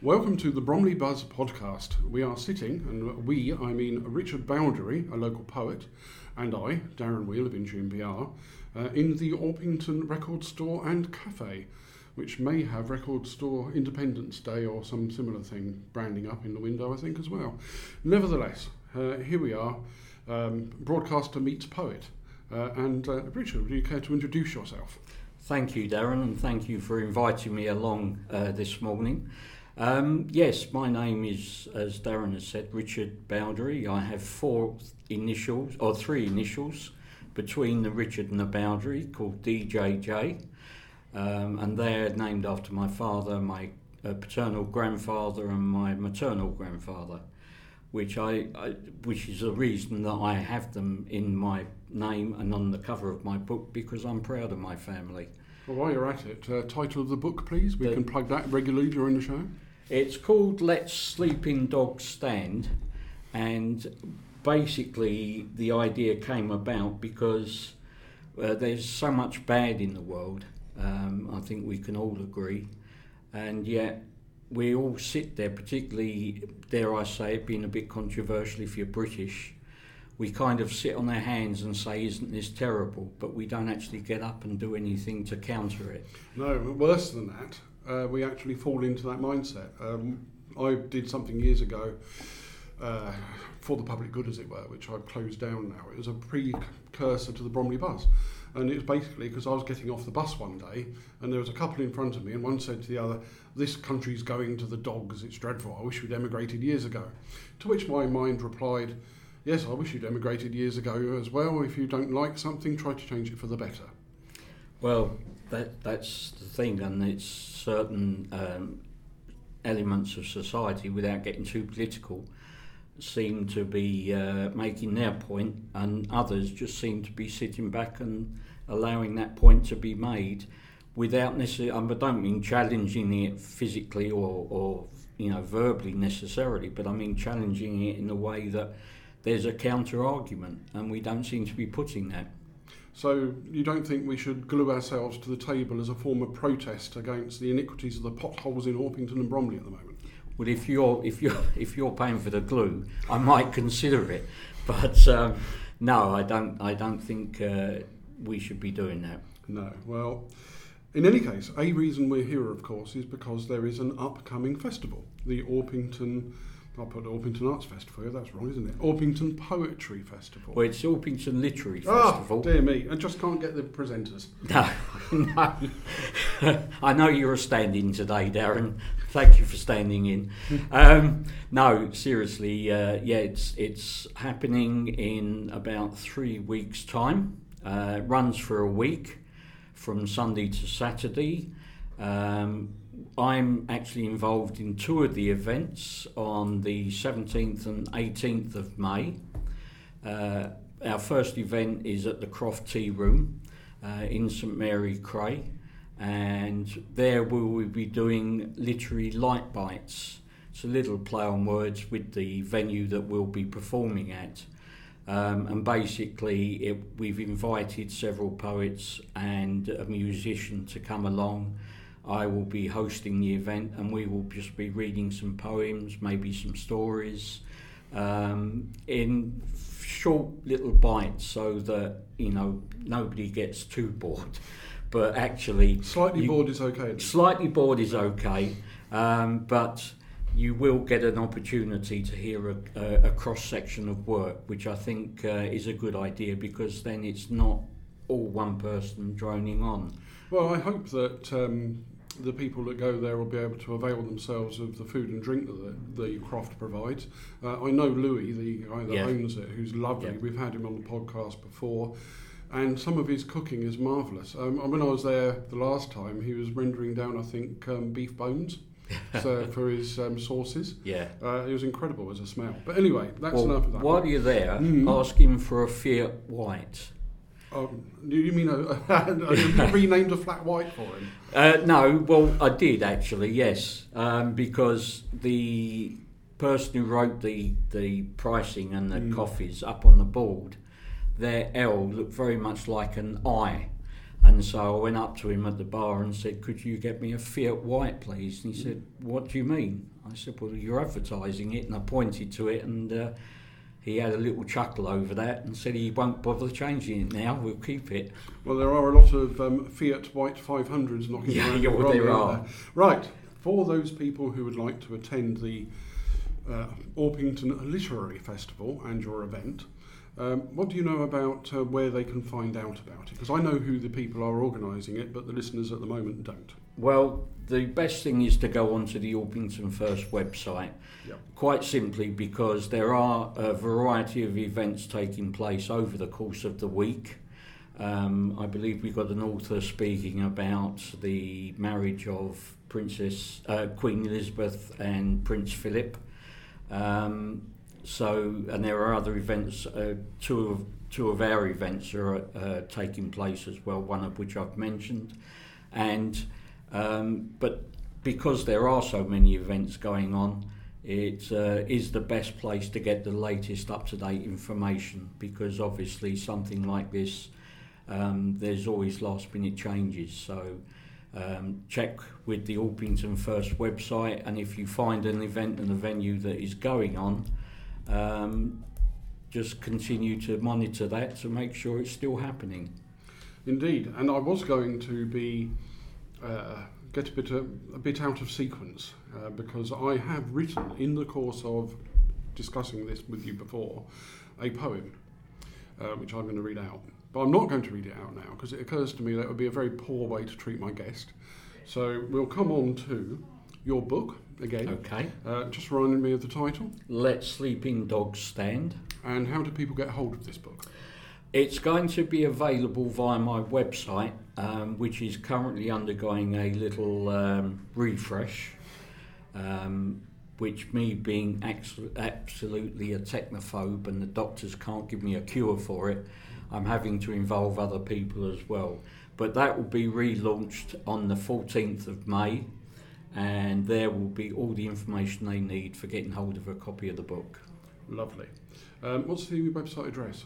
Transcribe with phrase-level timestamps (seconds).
[0.00, 2.00] Welcome to the Bromley Buzz podcast.
[2.08, 5.86] We are sitting, and we, I mean Richard Bowdery, a local poet,
[6.36, 11.66] and I, Darren Weale of Intune PR, uh, in the Orpington Record Store and Cafe,
[12.14, 16.60] which may have Record Store Independence Day or some similar thing branding up in the
[16.60, 17.58] window, I think, as well.
[18.04, 19.78] Nevertheless, uh, here we are,
[20.28, 22.04] um, broadcaster meets poet.
[22.52, 25.00] Uh, and uh, Richard, would you care to introduce yourself?
[25.40, 29.28] Thank you, Darren, and thank you for inviting me along uh, this morning.
[29.78, 33.86] Um, yes, my name is, as Darren has said, Richard Bowdery.
[33.88, 34.74] I have four
[35.08, 36.90] initials, or three initials,
[37.34, 40.44] between the Richard and the Bowdery, called DJJ.
[41.14, 43.70] Um, and they're named after my father, my
[44.04, 47.20] uh, paternal grandfather, and my maternal grandfather,
[47.92, 48.70] which I, I,
[49.04, 53.12] which is a reason that I have them in my name and on the cover
[53.12, 55.28] of my book because I'm proud of my family.
[55.68, 57.76] Well, while you're at it, uh, title of the book, please.
[57.76, 59.44] We the, can plug that regularly during the show.
[59.90, 62.68] It's called Let Sleeping Dogs Stand,
[63.32, 63.86] and
[64.42, 67.72] basically the idea came about because
[68.40, 70.44] uh, there's so much bad in the world.
[70.78, 72.68] Um, I think we can all agree,
[73.32, 74.02] and yet
[74.50, 78.84] we all sit there, particularly, dare I say it, being a bit controversial if you're
[78.84, 79.54] British.
[80.18, 83.10] We kind of sit on our hands and say, Isn't this terrible?
[83.18, 86.06] But we don't actually get up and do anything to counter it.
[86.36, 89.68] No, worse than that, uh, we actually fall into that mindset.
[89.80, 90.26] Um,
[90.58, 91.94] I did something years ago
[92.80, 93.12] uh,
[93.60, 95.90] for the public good, as it were, which I've closed down now.
[95.92, 98.06] It was a precursor to the Bromley Buzz.
[98.54, 100.86] And it was basically because I was getting off the bus one day
[101.20, 103.20] and there was a couple in front of me, and one said to the other,
[103.54, 105.76] This country's going to the dogs, it's dreadful.
[105.78, 107.04] I wish we'd emigrated years ago.
[107.60, 108.96] To which my mind replied,
[109.44, 111.62] Yes, I wish you'd emigrated years ago as well.
[111.62, 113.84] If you don't like something, try to change it for the better.
[114.80, 115.16] Well,
[115.50, 118.80] that that's the thing, and it's certain um,
[119.62, 122.24] elements of society, without getting too political,
[122.98, 128.00] seem to be uh, making their point, and others just seem to be sitting back
[128.00, 130.46] and allowing that point to be made
[130.94, 131.92] without necessarily.
[131.92, 134.86] I don't mean challenging it physically or, or
[135.18, 138.72] you know verbally necessarily, but I mean challenging it in a way that
[139.24, 142.28] there's a counter argument, and we don't seem to be putting that.
[142.92, 146.34] So you don't think we should glue ourselves to the table as a form of
[146.34, 149.98] protest against the iniquities of the potholes in Orpington and Bromley at the moment?
[150.36, 154.28] Well, if you're if you're if you're paying for the glue, I might consider it,
[154.66, 155.36] but um,
[155.80, 156.60] no, I don't.
[156.60, 157.80] I don't think uh,
[158.22, 159.20] we should be doing that.
[159.46, 159.72] No.
[159.86, 160.24] Well,
[160.94, 164.58] in any case, a reason we're here, of course, is because there is an upcoming
[164.58, 166.32] festival, the Orpington
[166.78, 168.04] I'll put Orpington Arts Festival.
[168.10, 168.78] That's wrong, isn't it?
[168.78, 170.54] Orpington Poetry Festival.
[170.54, 172.42] Well, it's Orpington Literary oh, Festival.
[172.42, 172.86] dear me!
[172.90, 174.26] I just can't get the presenters.
[174.48, 174.68] No,
[176.40, 176.62] no.
[176.82, 178.78] I know you're a stand-in today, Darren.
[179.10, 180.30] Thank you for standing in.
[180.70, 187.40] Um, no, seriously, uh, yeah, it's it's happening in about three weeks' time.
[187.64, 189.18] Uh, runs for a week,
[189.74, 191.50] from Sunday to Saturday.
[191.98, 192.74] Um,
[193.18, 199.16] I'm actually involved in two of the events on the 17th and 18th of May.
[200.06, 200.50] Uh,
[200.84, 203.40] our first event is at the Croft Tea Room
[203.84, 205.42] uh, in St Mary Cray,
[205.98, 210.20] and there we will be doing literary light bites.
[210.52, 214.44] It's a little play on words with the venue that we'll be performing at.
[215.08, 221.58] Um, and basically, it, we've invited several poets and a musician to come along
[222.06, 226.32] I will be hosting the event and we will just be reading some poems, maybe
[226.32, 227.40] some stories,
[227.94, 229.42] um, in
[229.82, 234.38] short little bites so that, you know, nobody gets too bored.
[234.90, 236.98] But actually, slightly you, bored is okay.
[236.98, 238.56] Slightly bored is okay,
[238.90, 239.92] um, but
[240.34, 244.66] you will get an opportunity to hear a, a, a cross section of work, which
[244.66, 247.60] I think uh, is a good idea because then it's not
[248.08, 249.92] all one person droning on.
[250.30, 251.84] Well, I hope that um,
[252.20, 255.22] the people that go there will be able to avail themselves of the food and
[255.22, 257.06] drink that the, the Croft provides.
[257.42, 259.04] Uh, I know Louis, the guy that yeah.
[259.04, 260.10] owns it, who's lovely.
[260.10, 260.18] Yeah.
[260.20, 261.94] We've had him on the podcast before.
[262.50, 264.34] And some of his cooking is marvellous.
[264.34, 267.92] Um, when I was there the last time, he was rendering down, I think, um,
[267.92, 268.58] beef bones.
[269.22, 270.76] so for his um, sauces.
[270.82, 271.08] Yeah.
[271.22, 272.54] Uh, it was incredible as a smell.
[272.64, 273.82] But anyway, that's well, enough of that.
[273.82, 274.88] While you're there, mm.
[274.98, 276.90] ask him for a Fiat White.
[277.50, 278.58] Um, you mean a,
[278.92, 281.10] a, a renamed a flat white for him?
[281.34, 285.96] Uh, no, well, I did actually, yes, um, because the
[286.36, 289.14] person who wrote the the pricing and the mm.
[289.14, 290.56] coffees up on the board,
[291.18, 293.68] their L looked very much like an I,
[294.22, 297.00] And so I went up to him at the bar and said, Could you get
[297.00, 298.44] me a Fiat White, please?
[298.44, 299.88] And he said, What do you mean?
[300.08, 301.66] I said, Well, you're advertising it.
[301.66, 303.10] And I pointed to it, and uh,
[303.88, 307.34] he had a little chuckle over that and said he won't bother changing it now,
[307.34, 308.12] we'll keep it.
[308.44, 311.62] Well, there are a lot of um, Fiat White 500s knocking Yeah, around.
[311.62, 312.44] yeah, well, there are.
[312.74, 313.08] Right,
[313.40, 315.66] for those people who would like to attend the
[316.50, 319.64] uh, Orpington Literary Festival and your event,
[320.18, 323.12] um, what do you know about uh, where they can find out about it?
[323.12, 326.24] Because I know who the people are organising it, but the listeners at the moment
[326.24, 326.52] don't.
[326.76, 330.70] Well, the best thing is to go onto the Orpington First website,
[331.06, 331.18] Yep.
[331.34, 336.60] quite simply because there are a variety of events taking place over the course of
[336.60, 337.16] the week.
[337.78, 344.04] Um, I believe we've got an author speaking about the marriage of Princess uh, Queen
[344.04, 345.96] Elizabeth and Prince Philip.
[346.70, 347.42] Um,
[347.84, 349.64] so, and there are other events.
[349.64, 353.80] Uh, two of two of our events are uh, taking place as well.
[353.80, 355.16] One of which I've mentioned,
[355.72, 356.26] and
[356.72, 357.64] um, but
[358.02, 360.50] because there are so many events going on,
[360.84, 365.10] it uh, is the best place to get the latest up to date information.
[365.18, 367.28] Because obviously, something like this,
[367.88, 370.12] um, there's always last minute changes.
[370.12, 370.58] So.
[371.14, 375.74] Um, check with the Orpington First website, and if you find an event and a
[375.74, 377.24] venue that is going on,
[377.88, 378.62] um,
[379.30, 382.72] just continue to monitor that to make sure it's still happening.
[383.46, 385.50] Indeed, and I was going to be
[386.24, 386.62] uh,
[386.92, 390.94] get a bit a, a bit out of sequence uh, because I have written in
[390.94, 391.74] the course of
[392.34, 393.82] discussing this with you before
[394.40, 394.92] a poem
[395.80, 396.80] uh, which I'm going to read out.
[397.12, 399.26] But I'm not going to read it out now because it occurs to me that
[399.26, 401.12] would be a very poor way to treat my guest.
[401.64, 403.22] So we'll come on to
[403.64, 404.68] your book again.
[404.68, 405.10] Okay.
[405.26, 408.74] Uh, just reminding me of the title Let Sleeping Dogs Stand.
[409.04, 410.66] and how do people get hold of this book?
[411.32, 417.10] It's going to be available via my website, um, which is currently undergoing a little
[417.10, 418.52] um, refresh.
[419.34, 420.02] Um,
[420.38, 425.58] which, me being ex- absolutely a technophobe and the doctors can't give me a cure
[425.58, 426.06] for it,
[426.50, 428.78] I'm having to involve other people as well.
[429.16, 432.44] But that will be relaunched on the 14th of May,
[433.14, 436.88] and there will be all the information they need for getting hold of a copy
[436.88, 437.40] of the book.
[437.88, 438.28] Lovely.
[438.82, 440.24] Um, what's the website address?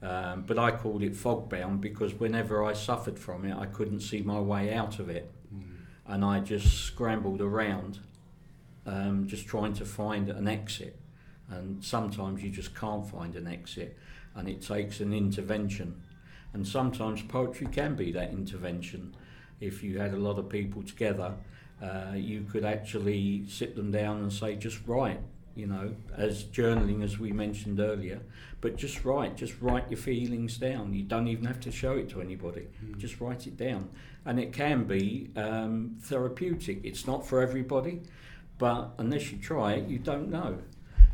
[0.00, 4.00] Um, but I called it fog bound because whenever I suffered from it, I couldn't
[4.00, 5.30] see my way out of it.
[5.52, 5.62] Mm.
[6.06, 7.98] And I just scrambled around
[8.88, 10.98] um, just trying to find an exit.
[11.50, 13.96] And sometimes you just can't find an exit,
[14.34, 16.02] and it takes an intervention.
[16.52, 19.14] And sometimes poetry can be that intervention.
[19.60, 21.34] If you had a lot of people together,
[21.82, 25.20] uh, you could actually sit them down and say, just write,
[25.54, 28.20] you know, as journaling as we mentioned earlier.
[28.60, 30.92] But just write, just write your feelings down.
[30.92, 32.66] You don't even have to show it to anybody.
[32.84, 32.98] Mm.
[32.98, 33.88] Just write it down.
[34.24, 36.80] And it can be um, therapeutic.
[36.84, 38.02] It's not for everybody
[38.58, 40.58] but unless you try it, you don't know.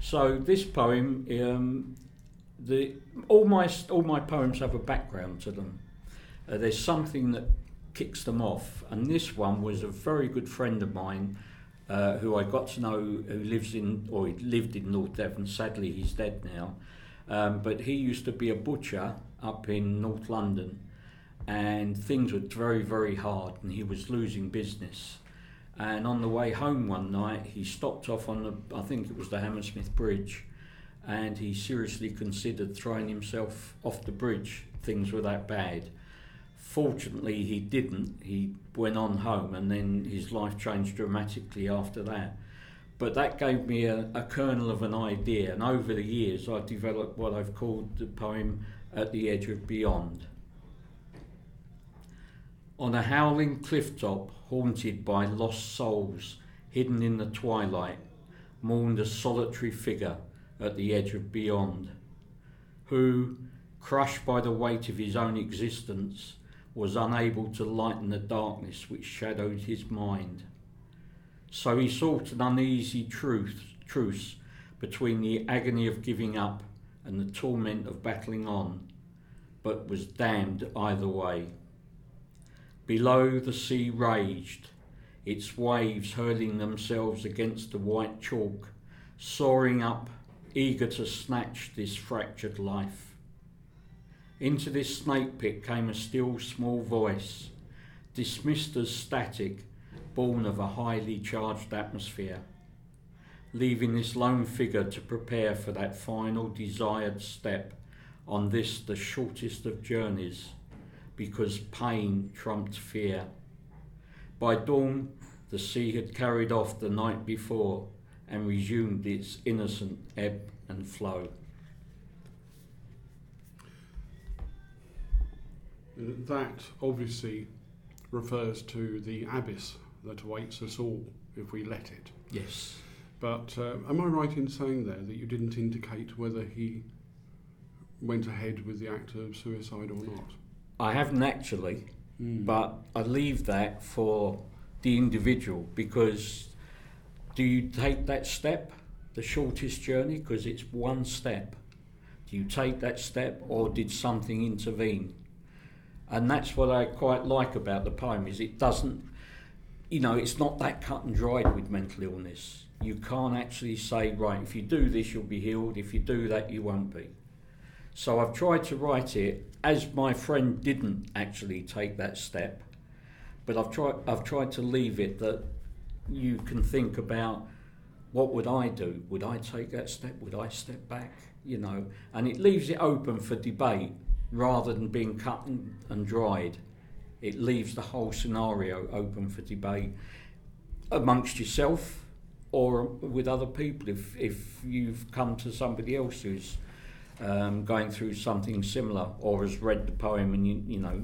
[0.00, 1.94] So this poem, um,
[2.58, 2.94] the
[3.28, 5.78] all my all my poems have a background to them.
[6.48, 7.44] Uh, there's something that
[7.94, 11.36] kicks them off, and this one was a very good friend of mine.
[11.86, 15.46] Uh, who I got to know, who lives in or lived in North Devon.
[15.46, 16.76] Sadly, he's dead now.
[17.28, 20.80] Um, but he used to be a butcher up in North London,
[21.46, 25.18] and things were very, very hard, and he was losing business.
[25.78, 29.16] And on the way home one night, he stopped off on the, I think it
[29.16, 30.44] was the Hammersmith Bridge,
[31.06, 34.64] and he seriously considered throwing himself off the bridge.
[34.82, 35.90] Things were that bad.
[36.56, 38.20] Fortunately, he didn't.
[38.22, 42.36] He went on home, and then his life changed dramatically after that.
[42.98, 46.66] But that gave me a, a kernel of an idea, and over the years, I've
[46.66, 48.64] developed what I've called the poem
[48.94, 50.26] At the Edge of Beyond.
[52.84, 56.36] On a howling cliff top, haunted by lost souls,
[56.68, 57.96] hidden in the twilight,
[58.60, 60.18] mourned a solitary figure
[60.60, 61.88] at the edge of beyond,
[62.84, 63.38] who,
[63.80, 66.34] crushed by the weight of his own existence,
[66.74, 70.42] was unable to lighten the darkness which shadowed his mind.
[71.50, 74.36] So he sought an uneasy truth, truce
[74.78, 76.62] between the agony of giving up
[77.02, 78.92] and the torment of battling on,
[79.62, 81.46] but was damned either way.
[82.86, 84.68] Below the sea raged,
[85.24, 88.68] its waves hurling themselves against the white chalk,
[89.16, 90.10] soaring up,
[90.54, 93.14] eager to snatch this fractured life.
[94.38, 97.48] Into this snake pit came a still small voice,
[98.12, 99.64] dismissed as static,
[100.14, 102.40] born of a highly charged atmosphere,
[103.54, 107.72] leaving this lone figure to prepare for that final desired step
[108.28, 110.48] on this, the shortest of journeys,
[111.16, 113.26] because pain trumped fear.
[114.38, 115.10] By dawn,
[115.50, 117.88] the sea had carried off the night before
[118.28, 121.28] and resumed its innocent ebb and flow.
[125.96, 127.46] That obviously
[128.10, 131.04] refers to the abyss that awaits us all
[131.36, 132.10] if we let it.
[132.30, 132.76] Yes.
[133.20, 136.82] But uh, am I right in saying there that you didn't indicate whether he
[138.02, 140.32] went ahead with the act of suicide or not?
[140.84, 141.86] I haven't actually,
[142.20, 142.44] mm.
[142.44, 144.38] but I leave that for
[144.82, 146.48] the individual because
[147.34, 148.70] do you take that step,
[149.14, 151.56] the shortest journey, because it's one step?
[152.28, 155.14] Do you take that step or did something intervene?
[156.10, 159.08] And that's what I quite like about the poem is it doesn't
[159.88, 162.64] you know, it's not that cut and dried with mental illness.
[162.82, 165.78] You can't actually say, right, if you do this, you'll be healed.
[165.78, 167.08] If you do that, you won't be.
[167.94, 172.60] So I've tried to write it as my friend didn't actually take that step,
[173.46, 175.44] but I've tried I've tried to leave it that
[176.10, 177.46] you can think about
[178.10, 179.02] what would I do?
[179.10, 180.20] Would I take that step?
[180.20, 181.12] Would I step back?
[181.44, 183.92] You know, and it leaves it open for debate
[184.32, 186.58] rather than being cut and, dried.
[187.20, 189.92] It leaves the whole scenario open for debate
[190.90, 192.04] amongst yourself
[192.50, 193.88] or with other people.
[193.88, 196.56] If if you've come to somebody else who's
[197.20, 201.02] um, going through something similar or has read the poem and you, you know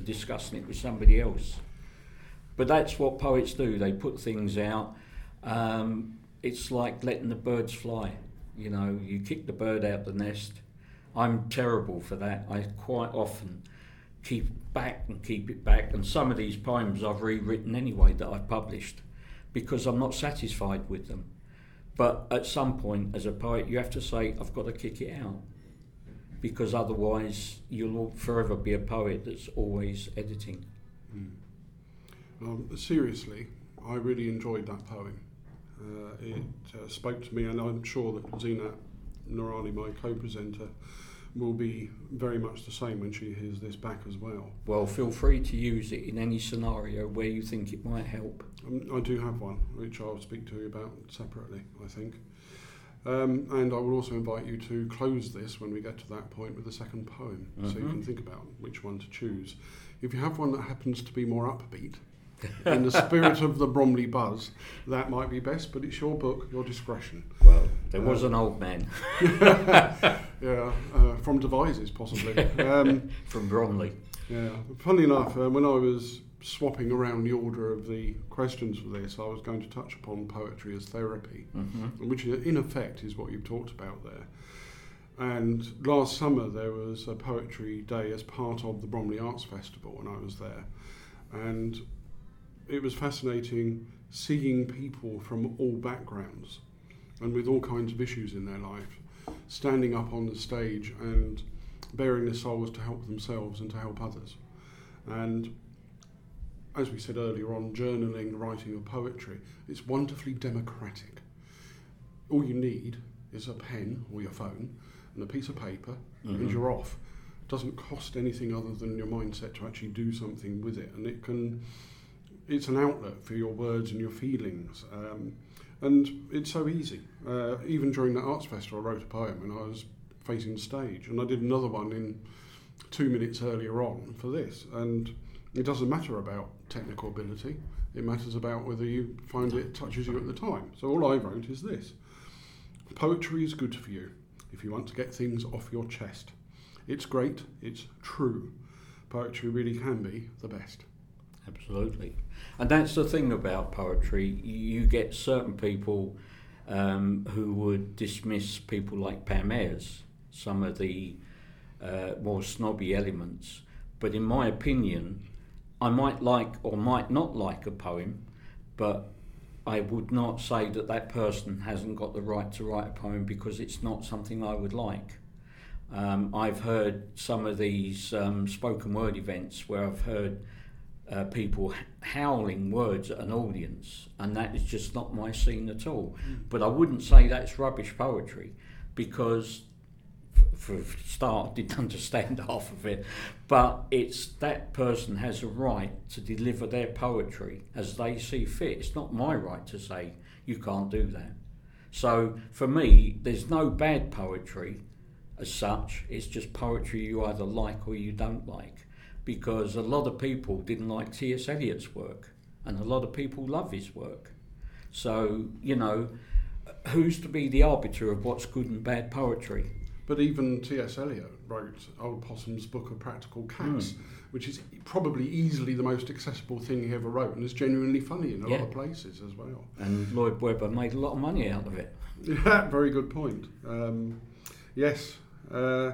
[0.00, 1.56] discussing it with somebody else.
[2.56, 3.78] But that's what poets do.
[3.78, 4.96] They put things out.
[5.42, 8.12] Um, it's like letting the birds fly.
[8.56, 10.52] You know, you kick the bird out the nest.
[11.16, 12.46] I'm terrible for that.
[12.50, 13.62] I quite often
[14.22, 15.92] keep back and keep it back.
[15.92, 19.02] And some of these poems I've rewritten anyway that I've published
[19.52, 21.24] because I'm not satisfied with them.
[21.96, 25.00] But at some point, as a poet, you have to say, I've got to kick
[25.00, 25.40] it out.
[26.40, 30.64] Because otherwise, you'll forever be a poet that's always editing.
[31.14, 31.30] Mm.
[32.42, 33.46] Um, seriously,
[33.86, 35.20] I really enjoyed that poem.
[35.80, 36.42] Uh, it
[36.74, 38.72] uh, spoke to me, and I'm sure that Zina
[39.30, 40.68] Noorani, my co presenter,
[41.36, 44.50] will be very much the same when she hears this back as well.
[44.66, 48.44] Well, feel free to use it in any scenario where you think it might help.
[48.66, 52.14] Um, I do have one, which I'll speak to you about separately, I think.
[53.06, 56.30] Um, and I will also invite you to close this when we get to that
[56.30, 57.68] point with the second poem, mm-hmm.
[57.68, 57.90] so you mm-hmm.
[57.90, 59.56] can think about which one to choose.
[60.00, 61.96] If you have one that happens to be more upbeat,
[62.66, 64.50] in the spirit of the Bromley buzz,
[64.86, 67.24] that might be best, but it's your book, your discretion.
[67.44, 68.88] Well, there was an old man.
[69.22, 72.34] yeah, uh, from Devizes, possibly.
[72.58, 73.92] Um, from Bromley.
[74.28, 74.48] Yeah.
[74.78, 79.18] Funny enough, uh, when I was swapping around the order of the questions for this,
[79.20, 82.08] I was going to touch upon poetry as therapy, mm-hmm.
[82.08, 84.26] which in effect is what you've talked about there.
[85.16, 89.96] And last summer there was a poetry day as part of the Bromley Arts Festival,
[90.00, 90.64] and I was there.
[91.32, 91.78] And
[92.68, 96.58] it was fascinating seeing people from all backgrounds
[97.20, 98.98] and with all kinds of issues in their life
[99.48, 101.42] standing up on the stage and
[101.94, 104.36] bearing their souls to help themselves and to help others.
[105.06, 105.54] And
[106.76, 111.20] as we said earlier on, journaling, writing of poetry, it's wonderfully democratic.
[112.30, 112.96] All you need
[113.32, 114.74] is a pen or your phone
[115.14, 115.96] and a piece of paper,
[116.26, 116.34] mm-hmm.
[116.34, 116.96] and you're off.
[117.42, 121.06] It doesn't cost anything other than your mindset to actually do something with it, and
[121.06, 121.62] it can
[122.46, 124.84] it's an outlet for your words and your feelings.
[124.92, 125.34] Um,
[125.84, 127.00] and it's so easy.
[127.28, 129.84] Uh, even during the arts festival, I wrote a poem and I was
[130.24, 132.20] facing the stage, and I did another one in
[132.90, 134.64] two minutes earlier on for this.
[134.72, 135.14] And
[135.54, 137.56] it doesn't matter about technical ability;
[137.94, 140.72] it matters about whether you find it touches you at the time.
[140.80, 141.92] So all I wrote is this:
[142.94, 144.10] poetry is good for you
[144.52, 146.30] if you want to get things off your chest.
[146.86, 147.42] It's great.
[147.62, 148.52] It's true.
[149.10, 150.84] Poetry really can be the best.
[151.46, 152.16] Absolutely.
[152.58, 154.26] And that's the thing about poetry.
[154.26, 156.16] You get certain people
[156.68, 159.52] um, who would dismiss people like Pam
[160.30, 161.16] some of the
[161.82, 163.62] uh, more snobby elements.
[164.00, 165.28] But in my opinion,
[165.80, 168.24] I might like or might not like a poem,
[168.76, 169.12] but
[169.66, 173.24] I would not say that that person hasn't got the right to write a poem
[173.24, 175.18] because it's not something I would like.
[175.92, 180.44] Um, I've heard some of these um, spoken word events where I've heard
[181.10, 185.86] uh, people howling words at an audience, and that is just not my scene at
[185.86, 186.16] all.
[186.26, 186.40] Mm.
[186.48, 188.54] But I wouldn't say that's rubbish poetry
[188.94, 189.62] because
[190.36, 193.04] f- for a start, I didn't understand half of it.
[193.48, 198.78] But it's that person has a right to deliver their poetry as they see fit.
[198.78, 200.14] It's not my right to say
[200.46, 201.32] you can't do that.
[201.90, 204.80] So for me, there's no bad poetry
[205.38, 206.04] as such.
[206.08, 208.83] It's just poetry you either like or you don't like.
[209.24, 211.48] Because a lot of people didn't like T.S.
[211.48, 212.34] Eliot's work,
[212.64, 214.32] and a lot of people love his work.
[214.90, 216.10] So, you know,
[216.88, 219.70] who's to be the arbiter of what's good and bad poetry?
[220.06, 220.98] But even T.S.
[220.98, 223.96] Eliot wrote Old Possum's Book of Practical Cats, mm.
[224.32, 228.34] which is probably easily the most accessible thing he ever wrote, and is genuinely funny
[228.34, 228.56] in a yeah.
[228.56, 229.64] lot of places as well.
[229.78, 231.94] And Lloyd Webber made a lot of money out of it.
[232.22, 233.46] Yeah, very good point.
[233.66, 234.20] Um,
[234.74, 235.16] yes.
[235.52, 235.92] Uh,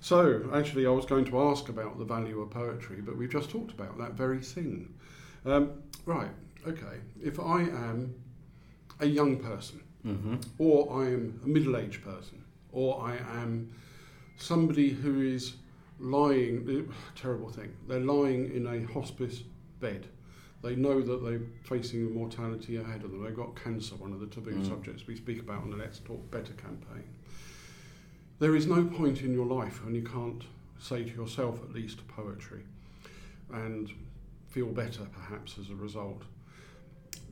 [0.00, 3.50] so, actually, I was going to ask about the value of poetry, but we've just
[3.50, 4.94] talked about that very thing.
[5.44, 6.30] Um, right,
[6.66, 7.00] okay.
[7.22, 8.14] If I am
[9.00, 10.36] a young person, mm-hmm.
[10.58, 13.72] or I am a middle aged person, or I am
[14.36, 15.54] somebody who is
[15.98, 19.42] lying, uh, terrible thing, they're lying in a hospice
[19.80, 20.06] bed.
[20.62, 23.24] They know that they're facing mortality ahead of them.
[23.24, 24.68] They've got cancer, one of the taboo mm.
[24.68, 27.04] subjects we speak about on the Let's Talk Better campaign.
[28.40, 30.42] There is no point in your life when you can't
[30.78, 32.62] say to yourself at least poetry
[33.52, 33.92] and
[34.48, 36.22] feel better perhaps as a result.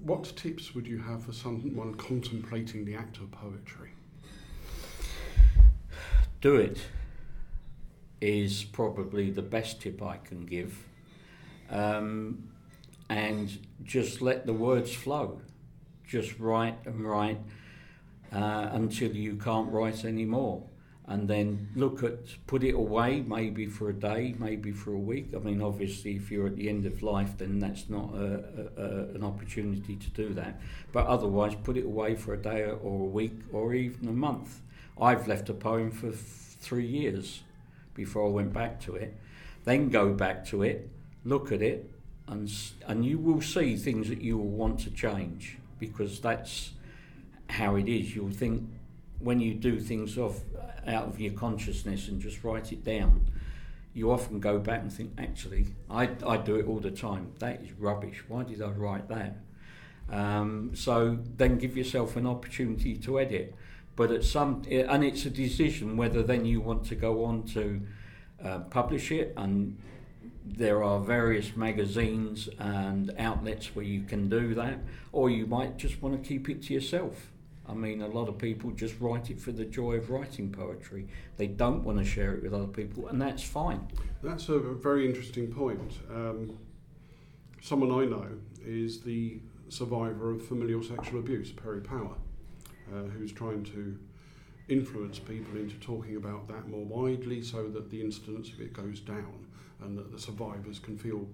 [0.02, 3.88] What tips would you have for someone contemplating the act of poetry?
[6.42, 6.78] do it
[8.20, 10.76] is probably the best tip I can give.
[11.70, 12.50] Um,
[13.08, 15.40] and just let the words flow.
[16.06, 17.40] Just write and write
[18.30, 20.64] uh, until you can't write anymore.
[21.08, 25.30] And then look at, put it away maybe for a day, maybe for a week.
[25.34, 28.44] I mean, obviously, if you're at the end of life, then that's not a,
[28.76, 30.60] a, a, an opportunity to do that.
[30.92, 34.60] But otherwise, put it away for a day or a week or even a month
[35.00, 37.42] I've left a poem for three years
[37.94, 39.16] before I went back to it.
[39.64, 40.90] Then go back to it,
[41.24, 41.90] look at it,
[42.26, 42.50] and
[42.86, 46.72] and you will see things that you will want to change because that's
[47.48, 48.14] how it is.
[48.14, 48.68] You'll think
[49.20, 50.40] when you do things off
[50.86, 53.26] out of your consciousness and just write it down.
[53.94, 57.32] You often go back and think, actually, I, I do it all the time.
[57.40, 58.22] That is rubbish.
[58.28, 59.38] Why did I write that?
[60.10, 63.54] Um, so then give yourself an opportunity to edit.
[63.96, 67.80] But at some, and it's a decision whether then you want to go on to
[68.44, 69.76] uh, publish it, and
[70.44, 74.78] there are various magazines and outlets where you can do that,
[75.12, 77.32] or you might just want to keep it to yourself.
[77.68, 81.06] I mean, a lot of people just write it for the joy of writing poetry.
[81.36, 83.86] They don't want to share it with other people, and that's fine.
[84.22, 85.92] That's a very interesting point.
[86.10, 86.58] Um,
[87.60, 88.28] someone I know
[88.64, 92.14] is the survivor of familial sexual abuse, Perry Power
[92.92, 93.98] uh, who's trying to
[94.68, 99.00] influence people into talking about that more widely so that the incidence of it goes
[99.00, 99.46] down
[99.82, 101.26] and that the survivors can feel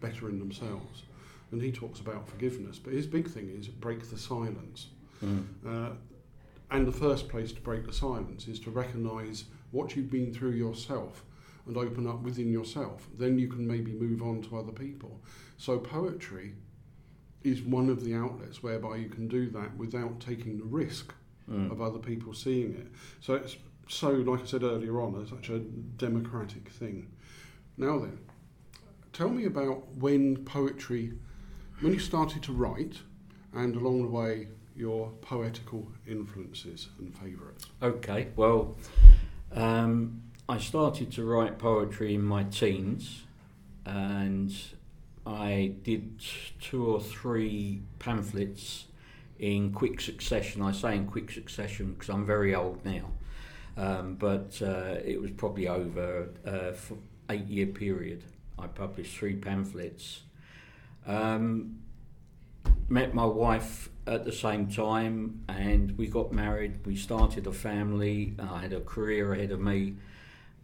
[0.00, 1.04] better in themselves.
[1.52, 4.88] And he talks about forgiveness, but his big thing is break the silence.
[5.24, 5.44] Mm.
[5.66, 5.90] Uh,
[6.70, 10.52] and the first place to break the silence is to recognise what you've been through
[10.52, 11.24] yourself
[11.66, 13.08] and open up within yourself.
[13.18, 15.20] Then you can maybe move on to other people.
[15.56, 16.54] So poetry
[17.42, 21.14] is one of the outlets whereby you can do that without taking the risk
[21.50, 21.70] mm.
[21.70, 22.88] of other people seeing it.
[23.20, 23.56] So it's
[23.88, 27.10] so, like I said earlier on, it's such a democratic thing.
[27.76, 28.18] Now then,
[29.12, 31.14] tell me about when poetry,
[31.80, 32.98] when you started to write,
[33.52, 37.66] and along the way your poetical influences and favourites.
[37.82, 38.76] Okay, well,
[39.52, 43.22] um, I started to write poetry in my teens,
[43.84, 44.54] and
[45.26, 46.22] I did
[46.60, 48.86] two or three pamphlets
[49.38, 50.62] in quick succession.
[50.62, 53.10] I say in quick succession because I'm very old now,
[53.76, 56.74] um, but uh, it was probably over a
[57.30, 58.24] eight year period.
[58.58, 60.22] I published three pamphlets.
[61.06, 61.78] Um,
[62.88, 66.84] met my wife at the same time and we got married.
[66.84, 68.34] We started a family.
[68.38, 69.94] I had a career ahead of me,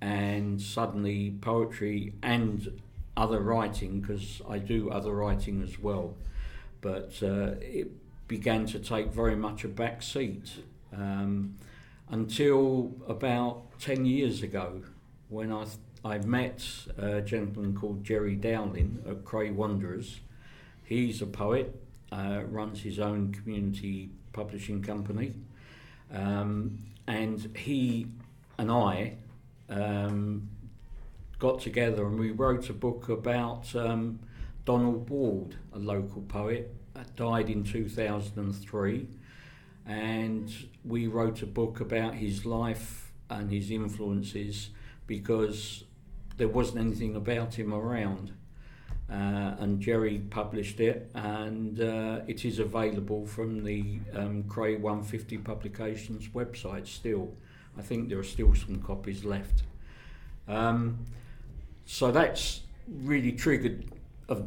[0.00, 2.80] and suddenly poetry and
[3.16, 6.16] other writing because I do other writing as well,
[6.80, 7.88] but uh, it
[8.28, 10.50] began to take very much a back seat
[10.92, 11.56] um,
[12.10, 14.82] until about 10 years ago
[15.28, 16.66] when I, th- I met
[16.98, 20.20] a gentleman called Jerry Dowlen at Cray Wanderers.
[20.84, 21.80] He's a poet,
[22.12, 25.32] uh, runs his own community publishing company,
[26.12, 28.06] um, and he
[28.58, 29.16] and I
[29.68, 30.48] um,
[31.38, 34.18] got together and we wrote a book about um,
[34.64, 36.74] Donald Ward, a local poet,
[37.14, 39.06] died in 2003.
[39.86, 40.52] And
[40.84, 44.70] we wrote a book about his life and his influences
[45.06, 45.84] because
[46.36, 48.32] there wasn't anything about him around.
[49.08, 55.38] Uh, and Jerry published it, and uh, it is available from the um, Cray 150
[55.38, 57.32] Publications website still.
[57.78, 59.62] I think there are still some copies left.
[60.48, 61.06] Um,
[61.84, 63.84] so that's really triggered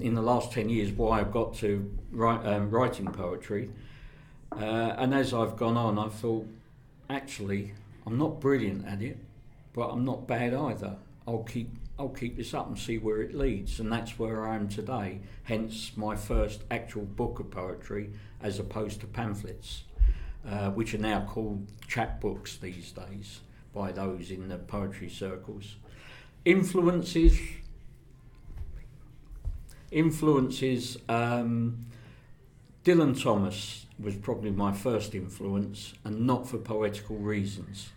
[0.02, 3.70] in the last 10 years why I've got to write, um, writing poetry.
[4.52, 6.48] Uh, and as I've gone on, I thought,
[7.10, 7.74] actually,
[8.06, 9.18] I'm not brilliant at it,
[9.74, 10.98] but I'm not bad either.
[11.28, 11.70] I'll keep
[12.00, 15.20] I'll keep this up and see where it leads, and that's where I am today.
[15.44, 19.84] Hence my first actual book of poetry, as opposed to pamphlets,
[20.48, 23.42] uh, which are now called chapbooks these days
[23.74, 25.76] by those in the poetry circles.
[26.46, 27.38] Influences.
[29.92, 30.98] Influences.
[31.10, 31.86] Um,
[32.86, 37.90] Dylan Thomas was probably my first influence, and not for poetical reasons.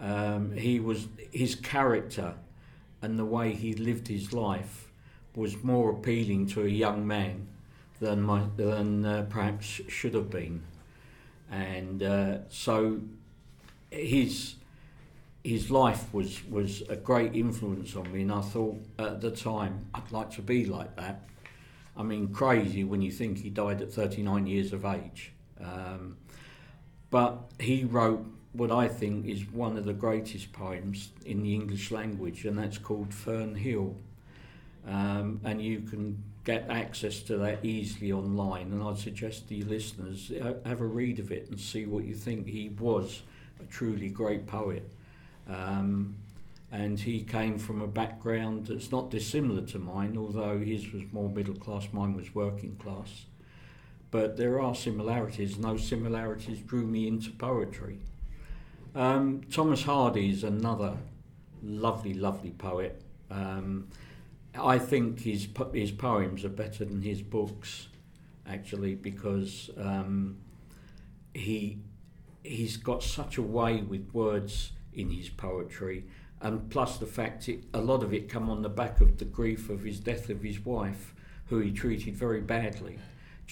[0.00, 2.36] Um, he was his character
[3.02, 4.88] and the way he lived his life
[5.34, 7.48] was more appealing to a young man
[8.00, 10.62] than my, than uh, perhaps should have been,
[11.50, 13.00] and uh, so
[13.90, 14.54] his
[15.44, 19.86] his life was was a great influence on me, and I thought at the time
[19.94, 21.28] I'd like to be like that.
[21.96, 25.32] I mean, crazy when you think he died at 39 years of age.
[25.60, 26.16] Um,
[27.12, 31.90] but he wrote what I think is one of the greatest poems in the English
[31.90, 33.94] language, and that's called Fern Hill.
[34.88, 38.72] Um, and you can get access to that easily online.
[38.72, 42.14] And I'd suggest your listeners uh, have a read of it and see what you
[42.14, 42.48] think.
[42.48, 43.22] He was
[43.60, 44.90] a truly great poet.
[45.48, 46.16] Um,
[46.72, 51.28] and he came from a background that's not dissimilar to mine, although his was more
[51.28, 53.26] middle class, mine was working class.
[54.12, 57.98] But there are similarities, and those similarities drew me into poetry.
[58.94, 60.98] Um, Thomas Hardy is another
[61.62, 63.02] lovely, lovely poet.
[63.30, 63.88] Um,
[64.54, 67.88] I think his his poems are better than his books,
[68.46, 70.36] actually, because um,
[71.32, 71.78] he
[72.44, 76.04] he's got such a way with words in his poetry,
[76.42, 79.24] and plus the fact it, a lot of it come on the back of the
[79.24, 81.14] grief of his death of his wife,
[81.46, 82.98] who he treated very badly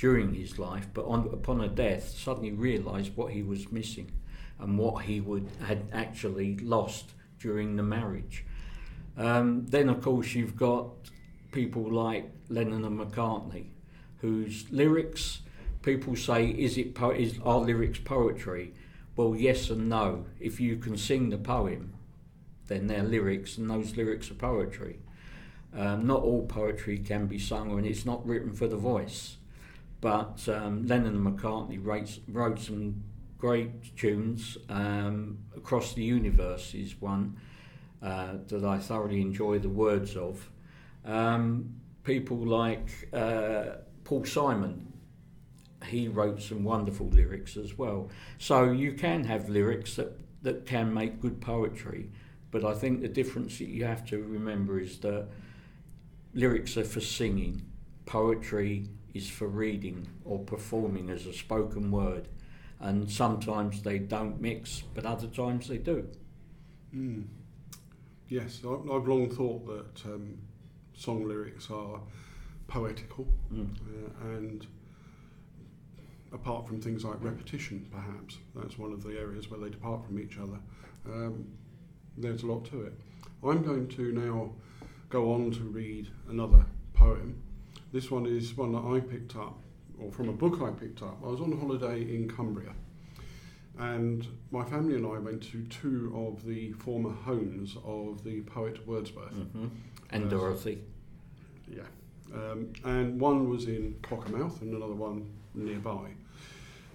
[0.01, 4.11] during his life, but on, upon a death suddenly realised what he was missing
[4.59, 8.47] and what he would had actually lost during the marriage.
[9.19, 10.87] Um, then, of course, you've got
[11.53, 13.67] people like Lennon and McCartney,
[14.23, 15.43] whose lyrics
[15.83, 18.73] people say, "Is it po- is are lyrics poetry?"
[19.17, 20.27] Well, yes and no.
[20.39, 21.93] If you can sing the poem,
[22.69, 25.01] then they're lyrics, and those lyrics are poetry.
[25.77, 29.37] Um, not all poetry can be sung, and it's not written for the voice.
[30.01, 33.03] But um, Lennon and McCartney wrote, wrote some
[33.39, 34.57] great tunes.
[34.69, 37.37] Um, Across the Universe is one
[38.03, 40.49] uh, that I thoroughly enjoy the words of.
[41.05, 44.93] Um, people like uh, Paul Simon,
[45.87, 48.11] he wrote some wonderful lyrics as well.
[48.39, 52.11] So you can have lyrics that, that can make good poetry,
[52.51, 55.29] but I think the difference that you have to remember is that
[56.35, 57.63] lyrics are for singing,
[58.07, 62.29] poetry is for reading or performing as a spoken word
[62.81, 66.09] and sometimes they don't mix, but other times they do.
[66.94, 67.27] Mm.
[68.29, 70.38] Yes, I've long thought that um,
[70.94, 72.01] song lyrics are
[72.68, 73.68] poetical, mm.
[73.70, 74.66] uh, and
[76.33, 80.18] apart from things like repetition, perhaps that's one of the areas where they depart from
[80.18, 80.59] each other.
[81.07, 81.46] Um,
[82.16, 82.94] there's a lot to it.
[83.42, 84.53] I'm going to now
[85.11, 87.42] go on to read another poem.
[87.92, 89.59] This one is one that I picked up
[90.00, 91.18] or from a book I picked up.
[91.22, 92.72] I was on holiday in Cumbria,
[93.79, 98.87] and my family and I went to two of the former homes of the poet
[98.87, 99.35] Wordsworth.
[99.35, 99.66] Mm-hmm.
[100.11, 100.83] And uh, Dorothy.
[101.68, 101.83] Yeah.
[102.35, 106.11] Um, and one was in Cockermouth and another one nearby.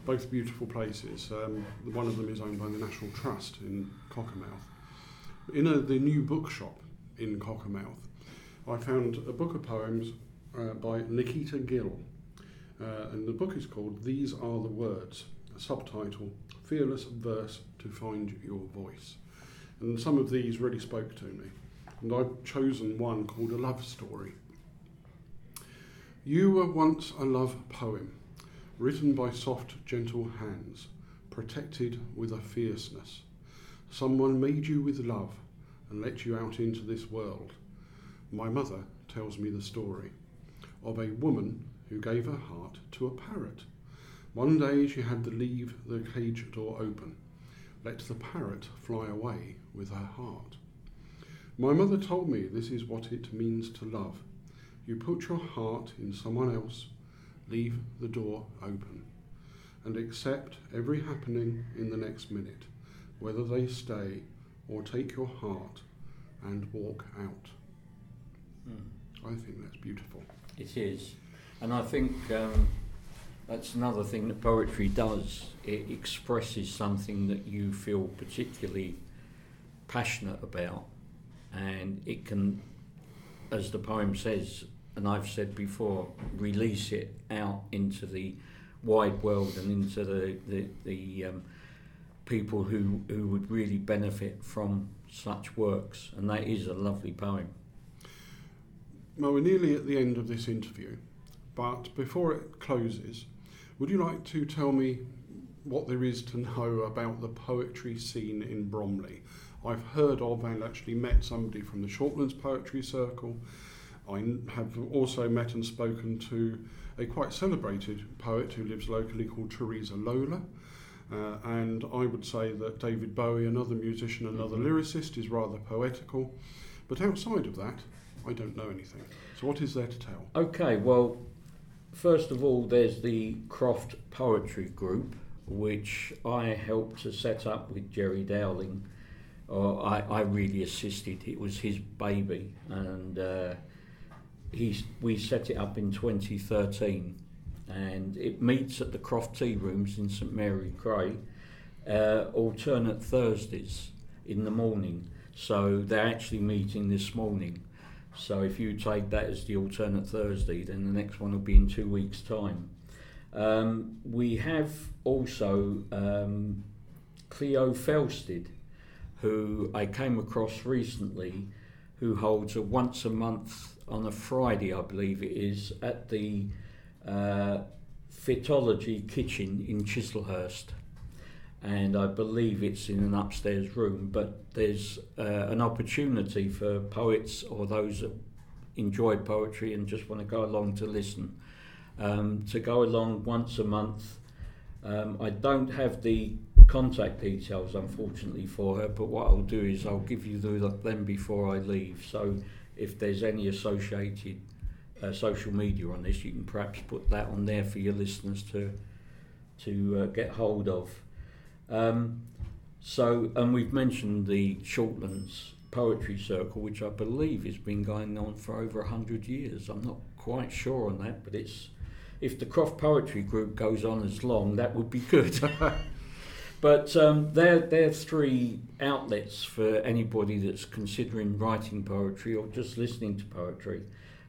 [0.05, 1.31] Both beautiful places.
[1.31, 5.53] Um, one of them is owned by the National Trust in Cockermouth.
[5.53, 6.79] In a, the new bookshop
[7.17, 7.97] in Cockermouth,
[8.67, 10.13] I found a book of poems
[10.58, 11.98] uh, by Nikita Gill.
[12.82, 16.32] Uh, and the book is called These Are the Words, a subtitle
[16.63, 19.15] Fearless Verse to Find Your Voice.
[19.80, 21.46] And some of these really spoke to me.
[22.02, 24.34] And I've chosen one called A Love Story.
[26.26, 28.12] You were once a love poem,
[28.80, 30.88] written by soft, gentle hands,
[31.30, 33.22] protected with a fierceness.
[33.91, 35.34] Someone made you with love
[35.89, 37.54] and let you out into this world.
[38.32, 40.12] My mother tells me the story
[40.86, 43.63] of a woman who gave her heart to a parrot.
[44.34, 47.15] One day she had to leave the cage door open.
[47.84, 50.58] let the parrot fly away with her heart.
[51.58, 54.17] My mother told me this is what it means to love.
[54.88, 56.88] You put your heart in someone else,
[57.48, 59.06] leave the door open,
[59.84, 62.63] and accept every happening in the next minute,
[63.19, 64.24] whether they stay
[64.67, 65.82] or take your heart
[66.43, 67.50] and walk out.
[68.67, 68.82] Mm.
[69.26, 70.24] I think that's beautiful.
[70.58, 71.15] It is.
[71.62, 72.68] And I think um,
[73.48, 75.48] that's another thing that poetry does.
[75.63, 78.96] It expresses something that you feel particularly
[79.88, 80.86] passionate about.
[81.54, 82.62] And it can,
[83.52, 84.65] as the poem says,
[84.96, 88.36] and I've said before, release it out into the
[88.84, 91.44] wide world and into the, the, the um,
[92.26, 96.12] people who, who would really benefit from such works.
[96.18, 97.50] And that is a lovely poem.
[99.17, 100.97] Well, we're nearly at the end of this interview,
[101.56, 103.25] but before it closes,
[103.80, 104.99] would you like to tell me
[105.63, 109.23] what there is to know about the poetry scene in Bromley?
[109.65, 113.38] I've heard of and actually met somebody from the Shortlands Poetry Circle.
[114.12, 116.60] I have also met and spoken to
[116.97, 120.41] a quite celebrated poet who lives locally called Theresa Lola.
[121.10, 124.75] Uh, and I would say that David Bowie, another musician, another mm-hmm.
[124.75, 126.34] lyricist, is rather poetical.
[126.89, 127.80] But outside of that,
[128.27, 129.03] I don't know anything.
[129.39, 130.25] So, what is there to tell?
[130.35, 131.17] Okay, well,
[131.93, 135.15] first of all, there's the Croft Poetry Group,
[135.47, 138.81] which I helped to set up with Jerry Dowlen.
[139.49, 141.27] Uh, I, I really assisted.
[141.27, 143.53] It was his baby, and uh,
[145.01, 147.15] we set it up in 2013
[147.67, 151.17] and it meets at the Croft Tea Rooms in St Mary Cray,
[151.89, 153.89] uh, alternate Thursdays
[154.25, 155.09] in the morning.
[155.35, 157.63] So they're actually meeting this morning.
[158.17, 161.56] So if you take that as the alternate Thursday, then the next one will be
[161.56, 162.69] in two weeks' time.
[163.34, 164.71] Um, we have
[165.04, 166.63] also um,
[167.30, 168.47] Cleo Felstead,
[169.21, 171.47] who I came across recently,
[171.99, 176.47] who holds a once a month on a Friday, I believe it is, at the
[177.08, 177.60] uh,
[178.13, 180.67] Fitology Kitchen in Chislehurst.
[181.63, 187.44] And I believe it's in an upstairs room, but there's uh, an opportunity for poets
[187.44, 188.12] or those that
[188.78, 191.36] enjoy poetry and just want to go along to listen
[192.00, 194.18] um, to go along once a month.
[194.84, 196.34] Um, I don't have the
[196.68, 201.56] contact details, unfortunately, for her, but what I'll do is I'll give you them before
[201.56, 202.06] I leave.
[202.10, 202.38] So
[202.76, 204.41] if there's any associated
[205.02, 208.44] uh, social media on this, you can perhaps put that on there for your listeners
[208.52, 208.72] to
[209.63, 210.89] to uh, get hold of.
[211.69, 212.21] Um,
[212.80, 218.36] so, and we've mentioned the Shortlands Poetry Circle, which I believe has been going on
[218.36, 219.69] for over hundred years.
[219.69, 221.69] I'm not quite sure on that, but it's
[222.21, 225.38] if the Croft Poetry Group goes on as long, that would be good.
[226.62, 233.17] but um, they're, they're three outlets for anybody that's considering writing poetry or just listening
[233.17, 233.82] to poetry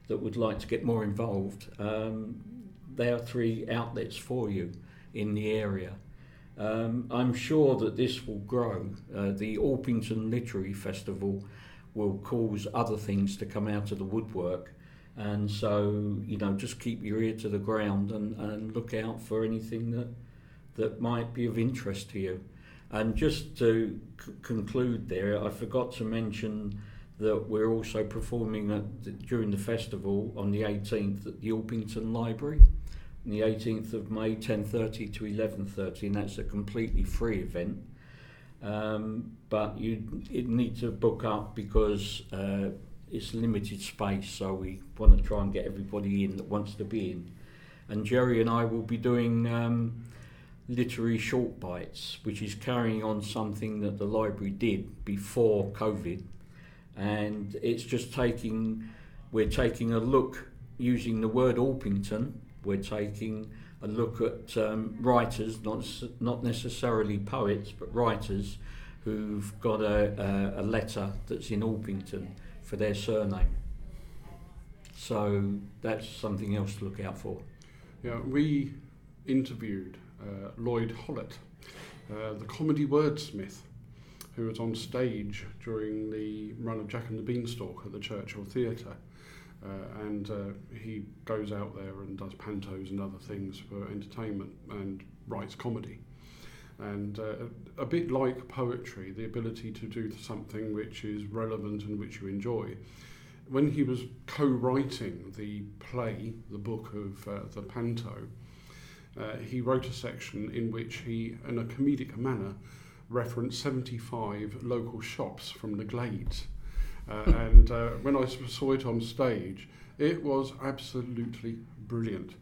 [0.09, 2.43] that would like to get more involved, um,
[2.95, 4.73] there are three outlets for you
[5.15, 5.93] in the area.
[6.59, 8.91] Um, I'm sure that this will grow.
[9.15, 11.45] Uh, the Orpington Literary Festival
[11.95, 14.73] will cause other things to come out of the woodwork.
[15.17, 19.21] And so, you know, just keep your ear to the ground and, and look out
[19.21, 20.09] for anything that,
[20.75, 22.45] that might be of interest to you.
[22.91, 26.81] And just to c- conclude there, I forgot to mention
[27.19, 32.61] that we're also performing the, during the festival on the 18th at the Orpington Library.
[33.27, 37.79] The 18th of May, 10:30 to 11:30, and that's a completely free event.
[38.63, 42.71] Um, but you need to book up because uh,
[43.11, 46.85] it's limited space, so we want to try and get everybody in that wants to
[46.85, 47.31] be in.
[47.89, 50.05] And Jerry and I will be doing um,
[50.69, 56.23] literary short bites, which is carrying on something that the library did before COVID
[56.97, 58.89] and it's just taking
[59.33, 62.33] we're taking a look using the word Orpington.
[62.67, 63.51] We're taking
[63.81, 65.87] a look at um, writers, not
[66.21, 68.59] not necessarily poets, but writers
[69.05, 72.27] who've got a, a, a letter that's in Orpington
[72.63, 73.57] for their surname.
[74.97, 77.41] So that's something else to look out for.
[78.03, 78.75] Yeah, we
[79.27, 81.39] interviewed uh, Lloyd Hollett,
[82.11, 83.59] uh, the comedy wordsmith,
[84.35, 88.45] who was on stage during the run of Jack and the Beanstalk at the Churchill
[88.45, 88.97] Theatre.
[89.65, 90.35] Uh, and uh,
[90.75, 95.99] he goes out there and does pantos and other things for entertainment and writes comedy.
[96.79, 97.47] And uh,
[97.79, 102.29] a bit like poetry, the ability to do something which is relevant and which you
[102.29, 102.77] enjoy.
[103.49, 108.29] When he was co writing the play, the book of uh, the panto,
[109.19, 112.55] uh, he wrote a section in which he, in a comedic manner,
[113.09, 116.47] referenced 75 local shops from the Glades.
[117.09, 122.35] Uh, and uh, I saw it on stage, it was absolutely brilliant.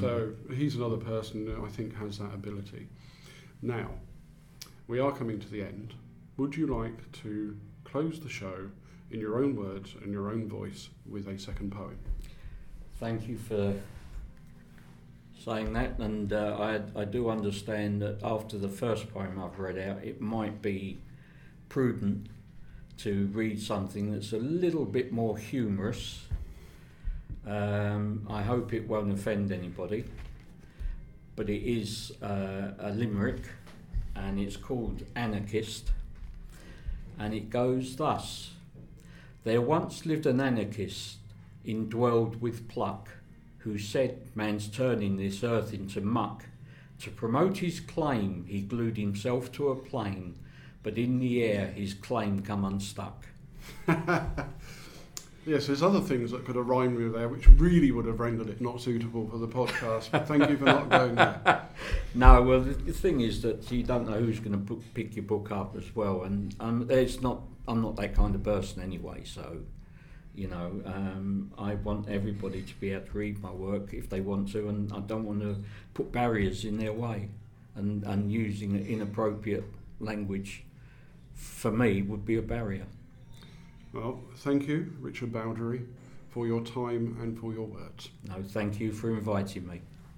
[0.00, 2.88] So he's another person that I think has that ability.
[3.62, 3.90] Now,
[4.88, 5.94] we are coming to the end.
[6.36, 8.70] Would you like to close the show
[9.10, 11.98] in your own words and your own voice with a second poem?
[12.98, 13.74] Thank you for
[15.38, 19.78] saying that, and uh, I, I do understand that after the first poem I've read
[19.78, 20.98] out, it might be
[21.68, 22.28] prudent
[22.98, 26.22] to read something that's a little bit more humorous.
[27.46, 30.04] Um, I hope it won't offend anybody,
[31.36, 33.42] but it is uh, a limerick,
[34.14, 35.90] and it's called Anarchist,
[37.18, 38.50] and it goes thus.
[39.44, 41.18] There once lived an anarchist
[41.64, 43.08] indwelled with pluck,
[43.58, 46.46] who said man's turning this earth into muck.
[47.00, 50.36] To promote his claim, he glued himself to a plane,
[50.86, 53.26] but in the air his claim come unstuck.
[55.48, 58.48] Yes, there's other things that could have rhymed with there, which really would have rendered
[58.48, 60.10] it not suitable for the podcast.
[60.10, 61.68] But thank you for not going there.
[62.16, 65.24] No, well, the, the thing is that you don't know who's going to pick your
[65.24, 67.42] book up as well, and um, it's not.
[67.68, 69.58] I'm not that kind of person anyway, so
[70.34, 74.20] you know, um, I want everybody to be able to read my work if they
[74.20, 75.62] want to, and I don't want to
[75.94, 77.28] put barriers in their way,
[77.76, 79.64] and and using inappropriate
[80.00, 80.64] language
[81.36, 82.86] for me would be a barrier.
[83.92, 85.86] Well, thank you, Richard Bowdery,
[86.30, 88.08] for your time and for your words.
[88.28, 89.80] No, thank you for inviting me.